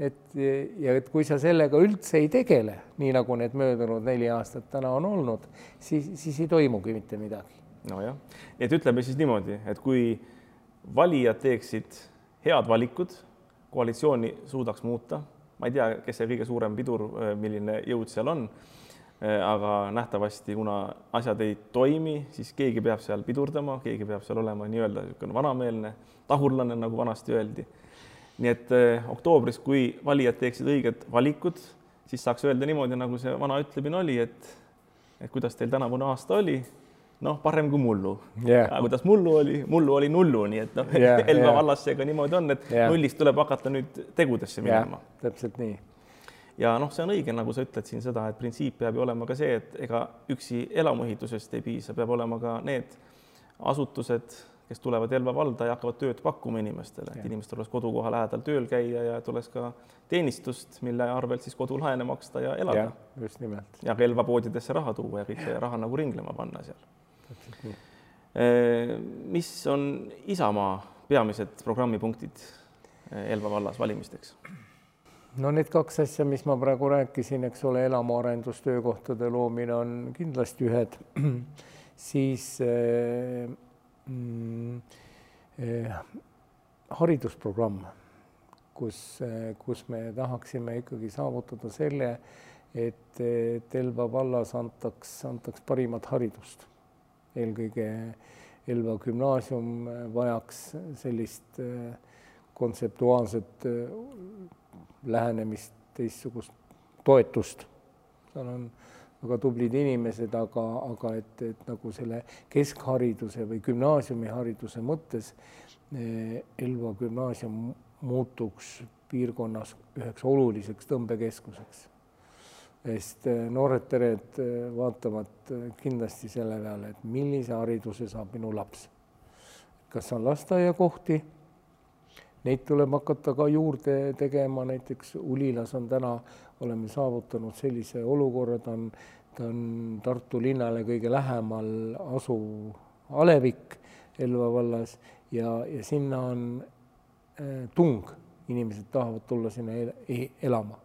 et 0.00 0.36
ja 0.80 0.94
et 0.96 1.08
kui 1.12 1.24
sa 1.28 1.36
sellega 1.40 1.78
üldse 1.80 2.20
ei 2.22 2.28
tegele, 2.32 2.76
nii 3.00 3.12
nagu 3.14 3.36
need 3.36 3.56
möödunud 3.58 4.04
neli 4.06 4.30
aastat 4.32 4.70
täna 4.72 4.92
on 4.96 5.06
olnud, 5.10 5.44
siis, 5.78 6.08
siis 6.20 6.38
ei 6.40 6.48
toimugi 6.48 6.94
mitte 6.96 7.20
midagi. 7.20 7.58
nojah, 7.90 8.16
et 8.60 8.72
ütleme 8.72 9.02
siis 9.04 9.16
niimoodi, 9.20 9.58
et 9.68 9.78
kui 9.80 10.14
valijad 10.96 11.40
teeksid 11.40 12.00
head 12.44 12.68
valikud, 12.68 13.12
koalitsiooni 13.70 14.34
suudaks 14.48 14.82
muuta, 14.82 15.20
ma 15.60 15.68
ei 15.68 15.76
tea, 15.76 15.88
kes 16.04 16.20
see 16.20 16.28
kõige 16.32 16.48
suurem 16.48 16.76
pidur, 16.76 17.06
milline 17.40 17.80
jõud 17.88 18.08
seal 18.12 18.32
on, 18.32 18.46
aga 19.20 19.90
nähtavasti, 19.92 20.54
kuna 20.56 20.94
asjad 21.12 21.40
ei 21.44 21.58
toimi, 21.72 22.22
siis 22.32 22.54
keegi 22.56 22.80
peab 22.80 23.02
seal 23.04 23.20
pidurdama, 23.26 23.74
keegi 23.84 24.06
peab 24.08 24.22
seal 24.24 24.40
olema 24.40 24.68
nii-öelda 24.70 25.04
niisugune 25.04 25.36
vanameelne 25.36 25.90
tahurlane, 26.30 26.78
nagu 26.80 26.96
vanasti 26.96 27.36
öeldi 27.36 27.66
nii 28.40 28.50
et 28.50 28.72
eh, 28.74 29.10
oktoobris, 29.12 29.60
kui 29.62 29.90
valijad 30.04 30.38
teeksid 30.40 30.68
õiged 30.72 31.06
valikud, 31.12 31.60
siis 32.10 32.24
saaks 32.24 32.46
öelda 32.48 32.68
niimoodi, 32.68 32.98
nagu 32.98 33.18
see 33.20 33.32
vana 33.40 33.60
ütlemine 33.62 34.00
oli, 34.00 34.16
et, 34.24 34.52
et 35.20 35.32
kuidas 35.32 35.58
teil 35.58 35.70
tänavune 35.72 36.08
aasta 36.08 36.38
oli, 36.38 36.56
noh, 37.26 37.36
parem 37.42 37.68
kui 37.72 37.80
mullu 37.80 38.14
yeah.. 38.46 38.70
kuidas 38.80 39.04
mullu 39.04 39.36
oli, 39.42 39.60
mullu 39.68 39.98
oli 39.98 40.08
nullu, 40.12 40.46
nii 40.50 40.64
et 40.64 40.78
noh 40.78 40.96
yeah,, 40.96 41.20
Elva 41.32 41.50
yeah. 41.50 41.58
vallas 41.60 41.84
see 41.84 41.96
ka 41.98 42.06
niimoodi 42.08 42.38
on, 42.40 42.56
et 42.56 42.64
yeah. 42.72 42.88
nullist 42.92 43.20
tuleb 43.20 43.44
hakata 43.44 43.72
nüüd 43.76 44.02
tegudesse 44.16 44.64
minema 44.64 44.96
yeah,. 45.02 45.20
täpselt 45.26 45.60
nii. 45.60 45.76
Ja 46.60 46.76
noh, 46.78 46.92
see 46.92 47.06
on 47.06 47.14
õige, 47.16 47.34
nagu 47.34 47.54
sa 47.56 47.64
ütled 47.64 47.88
siin 47.88 48.04
seda, 48.04 48.28
et 48.30 48.38
printsiip 48.38 48.78
peab 48.82 48.98
ju 48.98 49.04
olema 49.06 49.28
ka 49.28 49.36
see, 49.38 49.56
et 49.60 49.76
ega 49.86 50.04
üksi 50.32 50.66
elamuehitusest 50.82 51.56
ei 51.58 51.64
piisa, 51.64 51.96
peab 51.96 52.12
olema 52.16 52.38
ka 52.42 52.58
need 52.66 52.96
asutused 53.70 54.36
kes 54.70 54.80
tulevad 54.80 55.12
Elva 55.12 55.32
valda 55.34 55.66
ja 55.66 55.74
hakkavad 55.74 55.96
tööd 55.98 56.20
pakkuma 56.22 56.60
inimestele, 56.62 57.10
et 57.18 57.24
inimestel 57.26 57.58
oleks 57.58 57.72
kodukoha 57.72 58.12
lähedal 58.14 58.44
tööl 58.46 58.68
käia 58.70 59.02
ja 59.02 59.16
et 59.18 59.28
oleks 59.32 59.48
ka 59.50 59.72
teenistust, 60.12 60.78
mille 60.86 61.08
arvelt 61.10 61.42
siis 61.42 61.56
kodulaene 61.58 62.06
maksta 62.06 62.44
ja 62.44 62.52
elada. 62.54 62.92
just 63.18 63.40
nimelt. 63.42 63.80
ja 63.82 63.96
ka 63.98 64.06
Elva 64.06 64.22
poodidesse 64.28 64.76
raha 64.78 64.94
tuua 64.94 65.24
ja 65.24 65.26
kõik 65.26 65.42
see 65.42 65.58
raha 65.58 65.80
nagu 65.82 65.98
ringlema 65.98 66.36
panna 66.38 66.62
seal. 66.62 67.74
mis 69.34 69.50
on 69.66 69.90
Isamaa 70.30 70.74
peamised 71.08 71.66
programmipunktid 71.66 72.46
Elva 73.26 73.50
vallas 73.50 73.78
valimisteks? 73.78 74.36
No 75.36 75.50
need 75.54 75.70
kaks 75.70 76.00
asja, 76.02 76.24
mis 76.26 76.44
ma 76.48 76.56
praegu 76.58 76.88
rääkisin, 76.90 77.44
eks 77.50 77.64
ole, 77.68 77.84
elamuarendus, 77.86 78.60
töökohtade 78.64 79.30
loomine 79.30 79.74
on 79.74 79.94
kindlasti 80.16 80.66
ühed 80.70 80.96
siis 82.10 82.56
äh, 82.64 83.50
eh, 85.58 85.92
haridusprogramm, 86.90 87.84
kus, 88.74 89.20
eh, 89.22 89.54
kus 89.58 89.84
me 89.88 90.08
tahaksime 90.16 90.80
ikkagi 90.80 91.10
saavutada 91.12 91.70
selle, 91.72 92.10
et, 92.74 92.96
Elva 93.74 94.06
vallas 94.12 94.54
antaks, 94.54 95.24
antaks 95.28 95.62
parimat 95.66 96.06
haridust. 96.12 96.66
eelkõige 97.36 97.86
Elva 98.70 98.96
gümnaasium 99.02 99.88
vajaks 100.14 100.60
sellist 101.00 101.60
eh, 101.62 102.09
kontseptuaalset 102.60 103.66
eh, 103.66 103.90
lähenemist, 105.06 105.72
teistsugust 105.94 106.52
toetust. 107.04 107.64
seal 108.32 108.48
on 108.48 108.66
väga 109.22 109.38
tublid 109.40 109.74
inimesed, 109.74 110.34
aga, 110.36 110.64
aga 110.86 111.14
et, 111.18 111.42
et 111.42 111.62
nagu 111.68 111.92
selle 111.92 112.22
keskhariduse 112.52 113.46
või 113.48 113.62
gümnaasiumihariduse 113.64 114.84
mõttes 114.84 115.32
eh, 115.32 116.42
Elva 116.58 116.92
gümnaasium 117.00 117.72
muutuks 118.00 118.78
piirkonnas 119.10 119.74
üheks 119.98 120.24
oluliseks 120.24 120.92
tõmbekeskuseks. 120.92 121.82
sest 122.84 123.26
eh, 123.26 123.42
noored 123.50 123.88
pered 123.88 124.44
vaatavad 124.76 125.56
kindlasti 125.80 126.28
selle 126.28 126.60
peale, 126.60 126.92
et 126.92 127.04
millise 127.04 127.56
hariduse 127.56 128.08
saab 128.08 128.36
minu 128.36 128.52
laps. 128.56 128.88
kas 129.88 130.12
on 130.12 130.24
lasteaiakohti 130.24 131.22
Neid 132.44 132.62
tuleb 132.64 132.92
hakata 132.96 133.34
ka 133.36 133.48
juurde 133.52 134.12
tegema, 134.16 134.64
näiteks 134.64 135.14
Ulilas 135.20 135.74
on 135.74 135.88
täna, 135.88 136.14
oleme 136.60 136.88
saavutanud 136.88 137.54
sellise 137.54 138.04
olukorra, 138.04 138.58
ta 138.58 138.70
on, 138.72 138.86
ta 139.36 139.44
on 139.44 140.00
Tartu 140.04 140.40
linnale 140.40 140.80
kõige 140.88 141.12
lähemal 141.12 141.68
asuv 142.16 142.72
alevik 143.10 143.76
Elva 144.20 144.48
vallas 144.52 144.96
ja, 145.32 145.52
ja 145.66 145.84
sinna 145.84 146.20
on 146.30 146.64
äh, 147.40 147.68
tung, 147.74 148.08
inimesed 148.48 148.88
tahavad 148.92 149.28
tulla 149.28 149.50
sinna 149.50 149.72
el 149.72 149.92
elama. 150.42 150.78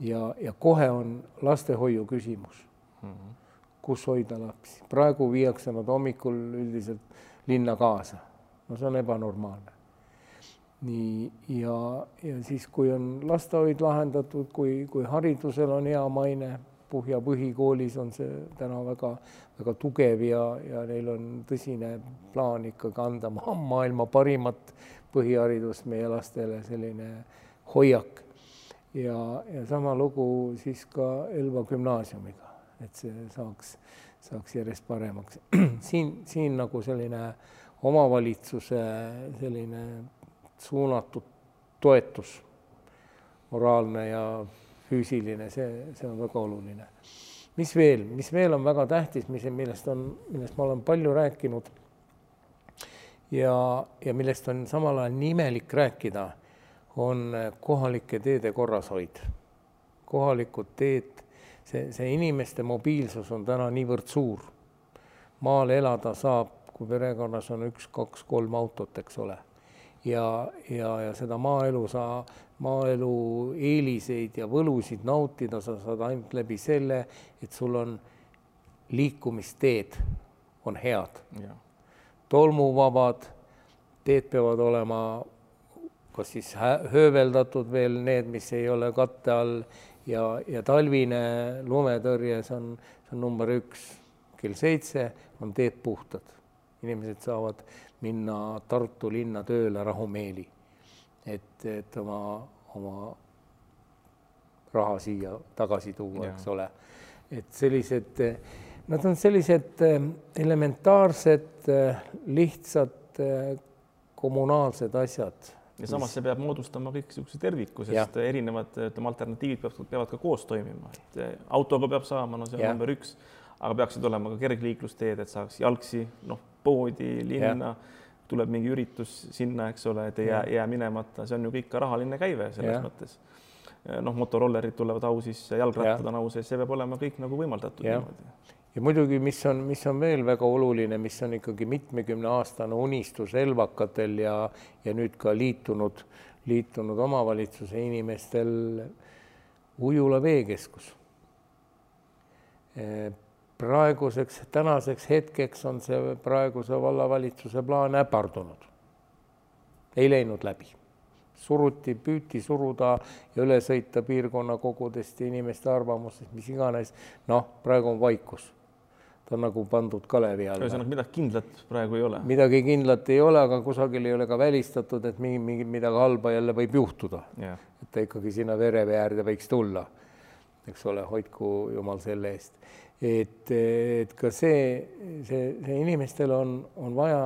ja, 0.00 0.34
ja 0.40 0.52
kohe 0.52 0.90
on 0.90 1.24
lastehoiu 1.42 2.06
küsimus 2.06 2.66
mm, 3.02 3.10
-hmm. 3.10 3.34
kus 3.82 4.06
hoida 4.06 4.40
lapsi, 4.40 4.82
praegu 4.88 5.32
viiakse 5.32 5.72
nad 5.72 5.86
hommikul 5.86 6.34
üldiselt 6.34 7.00
linna 7.46 7.76
kaasa, 7.76 8.16
no 8.68 8.76
see 8.76 8.86
on 8.86 8.96
ebanormaalne 8.96 9.73
nii, 10.84 11.32
ja, 11.48 12.06
ja 12.22 12.42
siis, 12.44 12.66
kui 12.68 12.92
on 12.92 13.20
lastehoid 13.28 13.80
lahendatud, 13.80 14.50
kui, 14.52 14.84
kui 14.90 15.04
haridusel 15.08 15.70
on 15.80 15.90
hea 15.90 16.06
maine, 16.08 16.54
Puhja 16.94 17.18
põhikoolis 17.24 17.96
on 17.98 18.12
see 18.14 18.28
täna 18.54 18.76
väga-väga 18.86 19.72
tugev 19.82 20.20
ja, 20.22 20.42
ja 20.62 20.82
neil 20.86 21.08
on 21.10 21.24
tõsine 21.48 21.88
plaan 22.30 22.68
ikkagi 22.68 23.00
anda 23.02 23.32
maailma 23.32 24.06
parimat 24.06 24.70
põhiharidust 25.14 25.88
meie 25.90 26.06
lastele, 26.12 26.60
selline 26.68 27.08
hoiak. 27.74 28.22
ja, 28.94 29.16
ja 29.50 29.64
sama 29.66 29.94
lugu 29.98 30.54
siis 30.62 30.84
ka 30.86 31.26
Elva 31.32 31.64
gümnaasiumiga, 31.66 32.52
et 32.84 32.94
see 32.94 33.26
saaks, 33.34 33.74
saaks 34.28 34.54
järjest 34.54 34.86
paremaks. 34.86 35.40
siin, 35.88 36.20
siin 36.30 36.60
nagu 36.60 36.82
selline 36.82 37.24
omavalitsuse 37.84 38.80
selline 39.40 39.82
suunatud 40.64 41.22
toetus, 41.80 42.42
moraalne 43.50 44.08
ja 44.08 44.24
füüsiline, 44.88 45.50
see, 45.50 45.68
see 45.96 46.08
on 46.08 46.18
väga 46.20 46.40
oluline. 46.40 46.86
mis 47.56 47.76
veel, 47.76 48.04
mis 48.16 48.32
veel 48.32 48.56
on 48.56 48.64
väga 48.64 48.86
tähtis, 48.90 49.28
mis, 49.28 49.44
millest 49.44 49.88
on, 49.88 50.06
millest 50.32 50.56
ma 50.56 50.64
olen 50.64 50.80
palju 50.82 51.12
rääkinud 51.14 51.68
ja, 53.30 53.54
ja 54.04 54.14
millest 54.14 54.48
on 54.48 54.66
samal 54.66 54.98
ajal 55.04 55.14
nii 55.20 55.30
imelik 55.36 55.72
rääkida, 55.72 56.28
on 56.96 57.32
kohalike 57.60 58.20
teede 58.20 58.52
korrashoid. 58.52 59.22
kohalikud 60.06 60.74
teed, 60.76 61.24
see, 61.64 61.92
see 61.92 62.12
inimeste 62.14 62.62
mobiilsus 62.62 63.32
on 63.32 63.44
täna 63.44 63.70
niivõrd 63.70 64.06
suur. 64.08 64.50
maal 65.40 65.70
elada 65.70 66.14
saab, 66.14 66.48
kui 66.72 66.88
perekonnas 66.88 67.50
on 67.50 67.68
üks, 67.68 67.88
kaks, 67.92 68.24
kolm 68.24 68.54
autot, 68.54 68.98
eks 68.98 69.18
ole 69.18 69.36
ja, 70.04 70.48
ja, 70.70 70.90
ja 71.00 71.12
seda 71.14 71.38
maaelu 71.38 71.84
sa, 71.88 72.24
maaelu 72.64 73.14
eeliseid 73.58 74.38
ja 74.38 74.48
võlusid 74.50 75.04
nautida 75.04 75.60
sa 75.64 75.76
saad 75.82 76.04
ainult 76.06 76.34
läbi 76.34 76.58
selle, 76.60 77.04
et 77.42 77.52
sul 77.52 77.76
on 77.80 77.98
liikumisteed 78.94 79.96
on 80.64 80.76
head, 80.80 81.20
tolmuvabad, 82.28 83.24
teed 84.04 84.28
peavad 84.32 84.60
olema 84.60 85.00
kas 86.14 86.30
siis 86.36 86.52
hööveldatud 86.92 87.70
veel 87.72 87.98
need, 88.06 88.28
mis 88.30 88.46
ei 88.54 88.68
ole 88.70 88.92
katte 88.94 89.32
all 89.34 89.56
ja, 90.06 90.22
ja 90.46 90.62
talvine 90.66 91.20
lumetõrje, 91.66 92.38
see 92.46 92.56
on, 92.56 92.68
see 93.08 93.16
on 93.16 93.24
number 93.26 93.50
üks. 93.56 93.84
kell 94.38 94.54
seitse 94.58 95.06
on 95.40 95.54
teed 95.56 95.78
puhtad, 95.82 96.24
inimesed 96.84 97.22
saavad 97.24 97.62
minna 98.04 98.38
Tartu 98.68 99.10
linna 99.12 99.44
tööle 99.46 99.84
rahumeeli. 99.84 100.46
et, 101.26 101.64
et 101.64 101.96
oma, 101.96 102.18
oma 102.76 103.14
raha 104.74 104.98
siia 105.00 105.32
tagasi 105.56 105.94
tuua, 105.96 106.28
eks 106.28 106.48
ole. 106.52 106.68
et 107.32 107.50
sellised, 107.54 108.22
nad 108.92 109.04
on 109.08 109.16
sellised 109.16 109.82
eh, 109.86 110.08
elementaarsed, 110.44 111.68
eh, 111.72 112.08
lihtsad 112.26 113.22
eh, 113.24 113.54
kommunaalsed 114.18 114.94
asjad 115.00 115.54
ja 115.78 115.88
samas 115.90 116.12
see 116.14 116.22
peab 116.24 116.42
moodustama 116.42 116.92
kõik 116.94 117.08
niisuguse 117.10 117.40
terviku, 117.42 117.86
sest 117.86 118.18
ja. 118.18 118.26
erinevad 118.28 118.76
ütleme, 118.88 119.10
alternatiivid 119.10 119.62
peavad, 119.62 119.88
peavad 119.90 120.12
ka 120.12 120.20
koos 120.22 120.44
toimima, 120.50 120.92
et 120.94 121.40
autoga 121.58 121.90
peab 121.96 122.06
saama, 122.08 122.38
no 122.38 122.46
see 122.46 122.60
on 122.60 122.66
ja. 122.66 122.74
number 122.74 122.92
üks, 122.94 123.16
aga 123.64 123.74
peaksid 123.80 124.04
olema 124.04 124.34
ka 124.34 124.40
kergliiklusteed, 124.42 125.22
et 125.24 125.32
saaks 125.32 125.60
jalgsi, 125.62 126.02
noh, 126.28 126.40
poodi, 126.64 127.08
linna, 127.28 127.72
tuleb 128.28 128.50
mingi 128.52 128.72
üritus 128.72 129.12
sinna, 129.36 129.68
eks 129.72 129.86
ole, 129.90 130.08
et 130.10 130.18
ei 130.20 130.30
jää, 130.30 130.42
jää 130.56 130.66
minemata, 130.68 131.26
see 131.28 131.38
on 131.38 131.48
ju 131.48 131.52
kõik 131.54 131.68
ka 131.72 131.82
rahaline 131.84 132.18
käive 132.20 132.50
selles 132.56 132.78
ja. 132.78 132.82
mõttes. 132.84 133.18
noh, 134.04 134.16
motorollerid 134.16 134.76
tulevad 134.76 135.04
au 135.04 135.20
sisse, 135.24 135.58
jalgrattad 135.60 136.08
on 136.08 136.20
au 136.22 136.30
sees, 136.32 136.48
see 136.48 136.60
peab 136.60 136.72
olema 136.76 136.96
kõik 137.00 137.20
nagu 137.20 137.36
võimaldatud 137.40 137.84
ja. 137.84 137.98
niimoodi. 138.00 138.54
ja 138.76 138.84
muidugi, 138.84 139.20
mis 139.20 139.40
on, 139.48 139.60
mis 139.68 139.84
on 139.88 140.00
veel 140.00 140.24
väga 140.26 140.48
oluline, 140.48 140.98
mis 141.00 141.20
on 141.24 141.36
ikkagi 141.36 141.68
mitmekümneaastane 141.68 142.74
unistus 142.74 143.36
elvakatel 143.36 144.18
ja, 144.24 144.36
ja 144.84 144.96
nüüd 144.96 145.18
ka 145.20 145.36
liitunud, 145.36 146.04
liitunud 146.48 147.04
omavalitsuse 147.08 147.80
inimestel 147.80 148.54
ujula 149.84 150.22
veekeskus 150.22 150.92
praeguseks, 153.66 154.42
tänaseks 154.52 155.10
hetkeks 155.10 155.66
on 155.66 155.80
see 155.80 156.16
praeguse 156.22 156.80
vallavalitsuse 156.82 157.62
plaan 157.62 157.94
äpardunud. 157.94 158.64
ei 159.96 160.10
läinud 160.10 160.44
läbi. 160.44 160.66
suruti, 161.34 161.94
püüti 161.94 162.40
suruda 162.40 162.98
ja 163.36 163.42
üle 163.42 163.58
sõita 163.60 164.02
piirkonnakogudest 164.02 165.20
ja 165.20 165.26
inimeste 165.26 165.70
arvamustest, 165.70 166.32
mis 166.32 166.48
iganes. 166.48 166.94
noh, 167.28 167.46
praegu 167.62 167.88
on 167.88 168.00
vaikus. 168.00 168.52
ta 169.28 169.34
on 169.34 169.40
nagu 169.40 169.64
pandud 169.64 170.06
kalevi 170.06 170.48
alla. 170.48 170.64
ühesõnaga 170.64 170.88
midagi 170.88 171.12
kindlat 171.12 171.64
praegu 171.68 171.94
ei 171.94 172.02
ole? 172.02 172.20
midagi 172.24 172.62
kindlat 172.62 173.08
ei 173.08 173.20
ole, 173.20 173.40
aga 173.40 173.60
kusagil 173.62 174.06
ei 174.06 174.14
ole 174.14 174.26
ka 174.26 174.38
välistatud, 174.38 175.04
et 175.04 175.18
mingi, 175.18 175.38
mingi 175.38 175.64
midagi 175.64 175.96
halba 175.96 176.32
jälle 176.32 176.52
võib 176.52 176.74
juhtuda. 176.74 177.22
et 177.82 177.90
ta 177.90 178.00
ikkagi 178.00 178.32
sinna 178.32 178.58
verevee 178.58 178.98
äärde 178.98 179.24
võiks 179.24 179.48
tulla. 179.48 179.86
eks 180.68 180.86
ole, 180.86 181.02
hoidku 181.02 181.70
jumal 181.74 181.98
selle 182.00 182.30
eest 182.32 182.52
et, 183.04 183.50
et 183.50 184.14
ka 184.16 184.30
see, 184.32 184.64
see, 185.26 185.44
see 185.60 185.76
inimestel 185.76 186.32
on, 186.32 186.56
on 186.80 186.96
vaja 186.96 187.20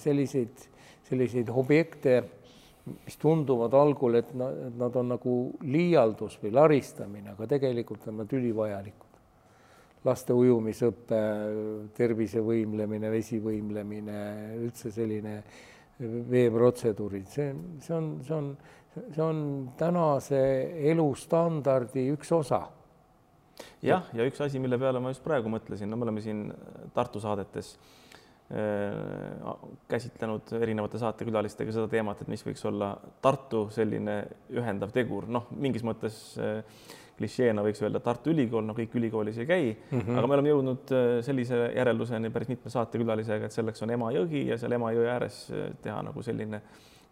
selliseid, 0.00 0.64
selliseid 1.06 1.50
objekte, 1.54 2.16
mis 2.90 3.18
tunduvad 3.20 3.74
algul, 3.76 4.16
et 4.18 4.32
nad, 4.34 4.96
on 4.96 5.12
nagu 5.12 5.36
liialdus 5.62 6.38
või 6.42 6.54
laristamine, 6.56 7.34
aga 7.36 7.46
tegelikult 7.54 8.08
on 8.10 8.22
nad 8.22 8.34
ülivajalikud. 8.34 9.06
laste 10.00 10.32
ujumisõpe, 10.32 11.16
tervisevõimlemine, 11.92 13.10
vesivõimlemine, 13.12 14.20
üldse 14.64 14.90
selline 14.90 15.34
veeprotseduurid, 16.00 17.26
see, 17.28 17.50
see 17.84 17.94
on, 17.94 18.06
see 18.24 18.34
on, 18.34 18.46
see 18.96 19.22
on 19.22 19.42
tänase 19.78 20.40
elustandardi 20.90 22.08
üks 22.14 22.32
osa 22.32 22.62
jah, 23.86 24.10
ja 24.16 24.26
üks 24.28 24.40
asi, 24.44 24.60
mille 24.62 24.78
peale 24.80 25.00
ma 25.02 25.12
just 25.12 25.24
praegu 25.24 25.50
mõtlesin, 25.52 25.90
no 25.90 25.98
me 25.98 26.08
oleme 26.08 26.22
siin 26.24 26.46
Tartu 26.94 27.22
saadetes 27.22 27.72
äh, 28.52 29.50
käsitlenud 29.90 30.52
erinevate 30.60 31.00
saatekülalistega 31.00 31.74
seda 31.74 31.88
teemat, 31.92 32.22
et 32.22 32.32
mis 32.32 32.44
võiks 32.46 32.64
olla 32.68 32.92
Tartu 33.22 33.66
selline 33.74 34.22
ühendav 34.56 34.92
tegur, 34.94 35.28
noh, 35.30 35.48
mingis 35.56 35.86
mõttes 35.86 36.20
äh, 36.40 36.60
klišeena 37.20 37.64
võiks 37.64 37.82
öelda 37.84 38.00
Tartu 38.04 38.34
Ülikool, 38.34 38.64
no 38.68 38.76
kõik 38.76 38.94
ülikoolis 38.96 39.40
ei 39.40 39.48
käi 39.48 39.64
mm, 39.72 39.98
-hmm. 39.98 40.16
aga 40.18 40.28
me 40.28 40.38
oleme 40.38 40.54
jõudnud 40.54 40.94
äh, 40.96 41.08
sellise 41.26 41.66
järelduseni 41.76 42.30
päris 42.32 42.52
mitme 42.52 42.72
saatekülalisega, 42.72 43.48
et 43.48 43.56
selleks 43.56 43.84
on 43.84 43.96
Emajõgi 43.96 44.46
ja 44.52 44.60
seal 44.60 44.76
Emajõe 44.76 45.10
ääres 45.16 45.44
teha 45.82 46.00
nagu 46.04 46.22
selline 46.22 46.62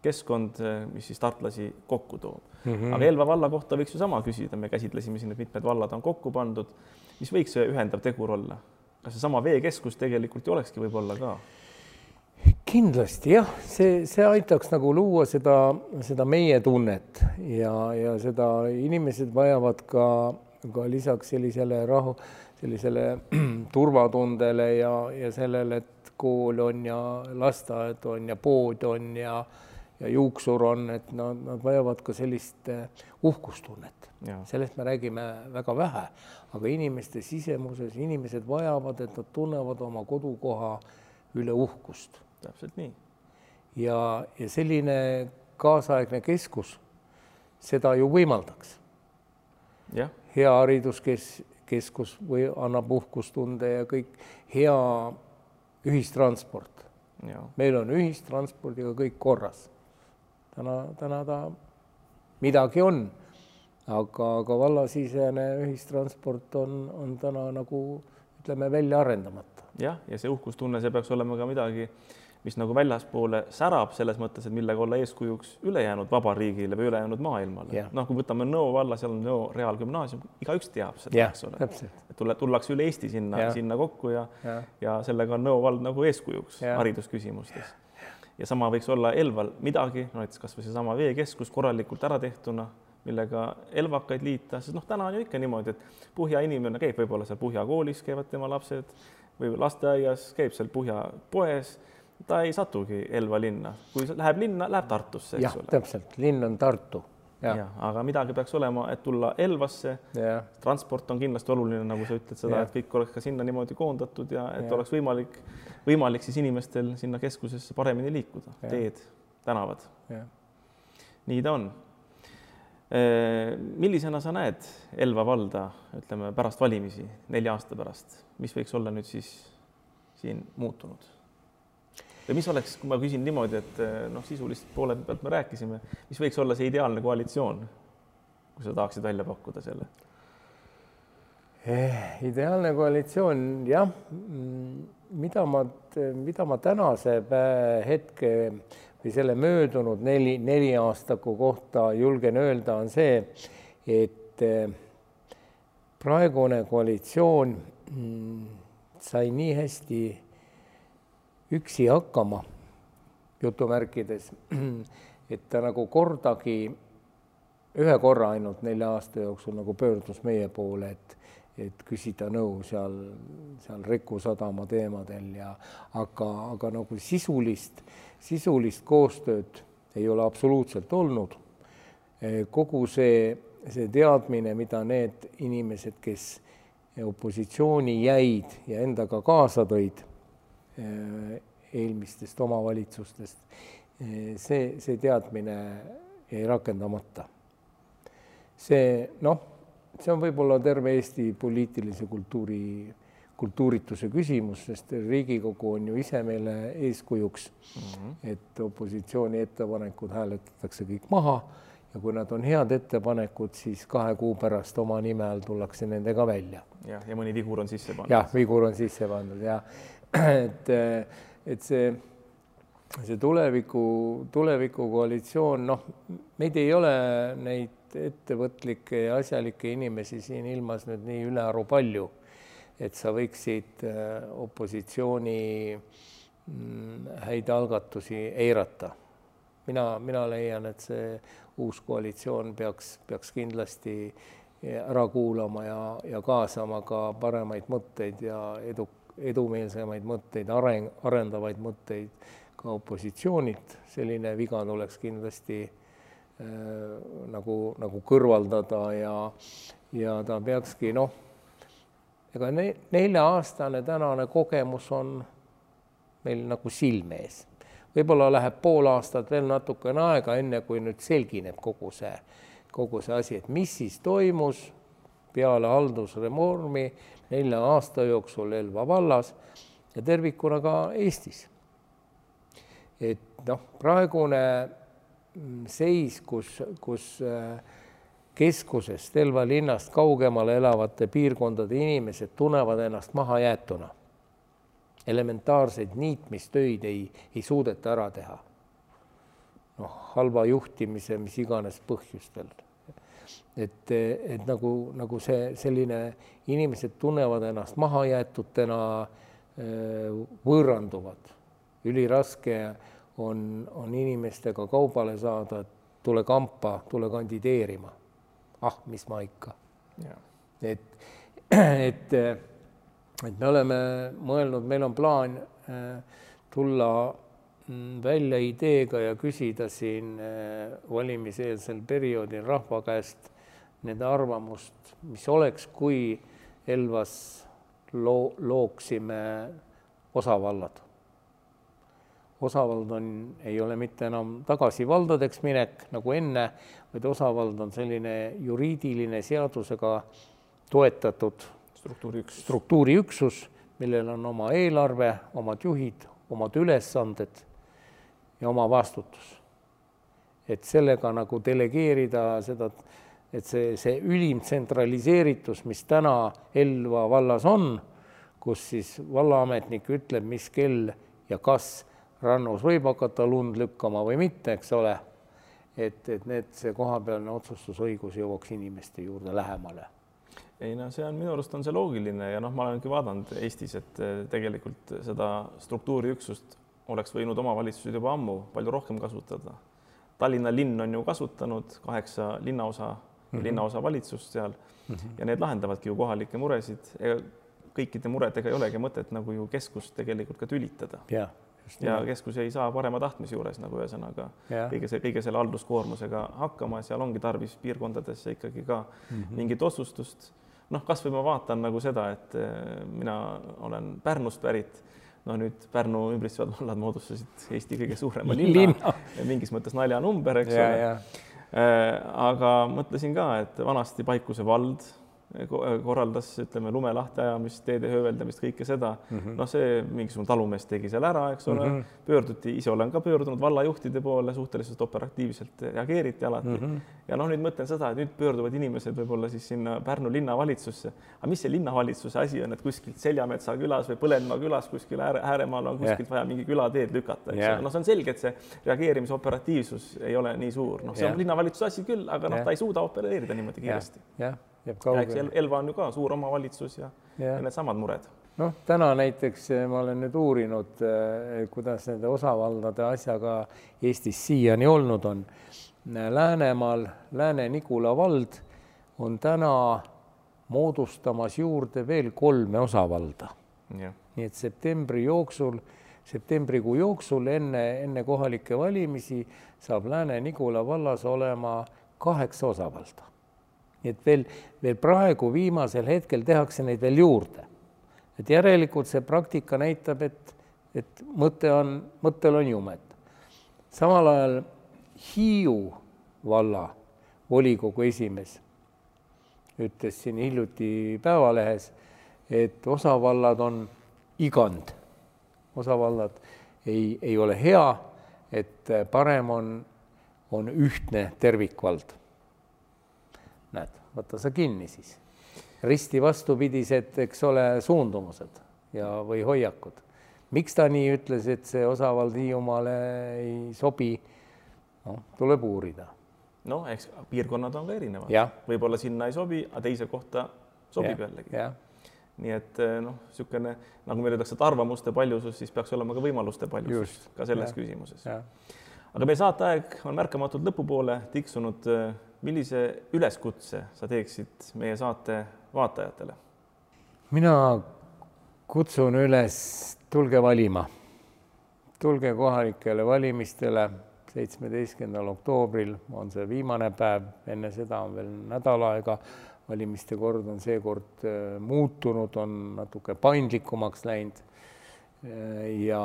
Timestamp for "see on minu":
380.91-381.31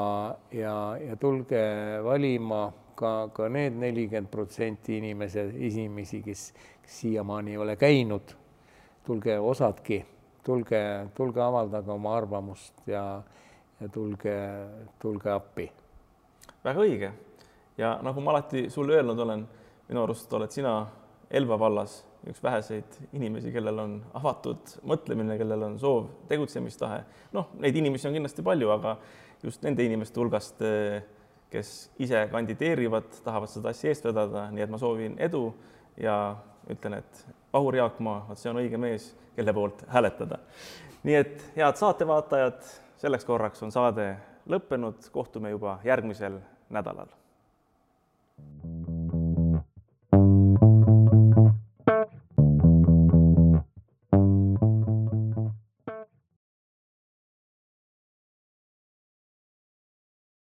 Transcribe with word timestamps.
ja, 0.52 0.76
ja 1.00 1.16
tulge 1.20 1.64
valima 2.04 2.66
ka, 2.96 3.28
ka 3.34 3.48
need 3.48 3.76
nelikümmend 3.80 4.30
protsenti 4.32 4.98
inimese, 4.98 5.48
inimesi, 5.54 6.22
kes, 6.24 6.48
kes 6.82 7.00
siiamaani 7.02 7.54
ei 7.54 7.60
ole 7.60 7.76
käinud, 7.76 8.34
tulge 9.06 9.38
osadki, 9.38 10.00
tulge, 10.44 10.80
tulge 11.14 11.42
avaldage 11.42 11.92
oma 11.92 12.16
arvamust 12.16 12.86
ja, 12.86 13.04
ja 13.80 13.88
tulge, 13.92 14.36
tulge 15.02 15.30
appi. 15.30 15.70
väga 16.64 16.80
õige 16.80 17.12
ja 17.78 17.98
nagu 18.02 18.20
ma 18.20 18.30
alati 18.34 18.68
sulle 18.70 18.98
öelnud 18.98 19.18
olen, 19.18 19.46
minu 19.88 20.04
arust 20.04 20.32
oled 20.32 20.52
sina 20.54 20.74
Elva 21.34 21.56
vallas 21.58 22.04
üks 22.28 22.40
väheseid 22.42 22.98
inimesi, 23.12 23.50
kellel 23.52 23.78
on 23.82 23.94
avatud 24.16 24.76
mõtlemine, 24.88 25.36
kellel 25.40 25.66
on 25.66 25.74
soov 25.80 26.06
tegutsemistahe. 26.28 27.02
noh, 27.32 27.50
neid 27.60 27.76
inimesi 27.76 28.08
on 28.08 28.16
kindlasti 28.16 28.44
palju, 28.44 28.70
aga 28.70 28.96
just 29.42 29.64
nende 29.64 29.84
inimeste 29.84 30.20
hulgast 30.20 30.62
kes 31.54 31.72
ise 32.02 32.26
kandideerivad, 32.32 33.08
tahavad 33.24 33.52
seda 33.52 33.72
asja 33.74 33.92
eest 33.92 34.06
vedada, 34.08 34.48
nii 34.50 34.66
et 34.66 34.72
ma 34.72 34.80
soovin 34.80 35.16
edu 35.22 35.46
ja 36.00 36.18
ütlen, 36.70 36.98
et 37.00 37.26
Vahur 37.54 37.76
Jaakmaa, 37.78 38.24
vot 38.28 38.40
see 38.40 38.50
on 38.50 38.58
õige 38.62 38.80
mees, 38.80 39.12
kelle 39.36 39.54
poolt 39.54 39.84
hääletada. 39.88 40.40
nii 41.04 41.18
et 41.20 41.44
head 41.56 41.76
saatevaatajad, 41.80 42.62
selleks 42.98 43.28
korraks 43.28 43.62
on 43.62 43.74
saade 43.74 44.14
lõppenud, 44.50 45.10
kohtume 45.12 45.52
juba 45.54 45.78
järgmisel 45.84 46.40
nädalal 46.72 47.12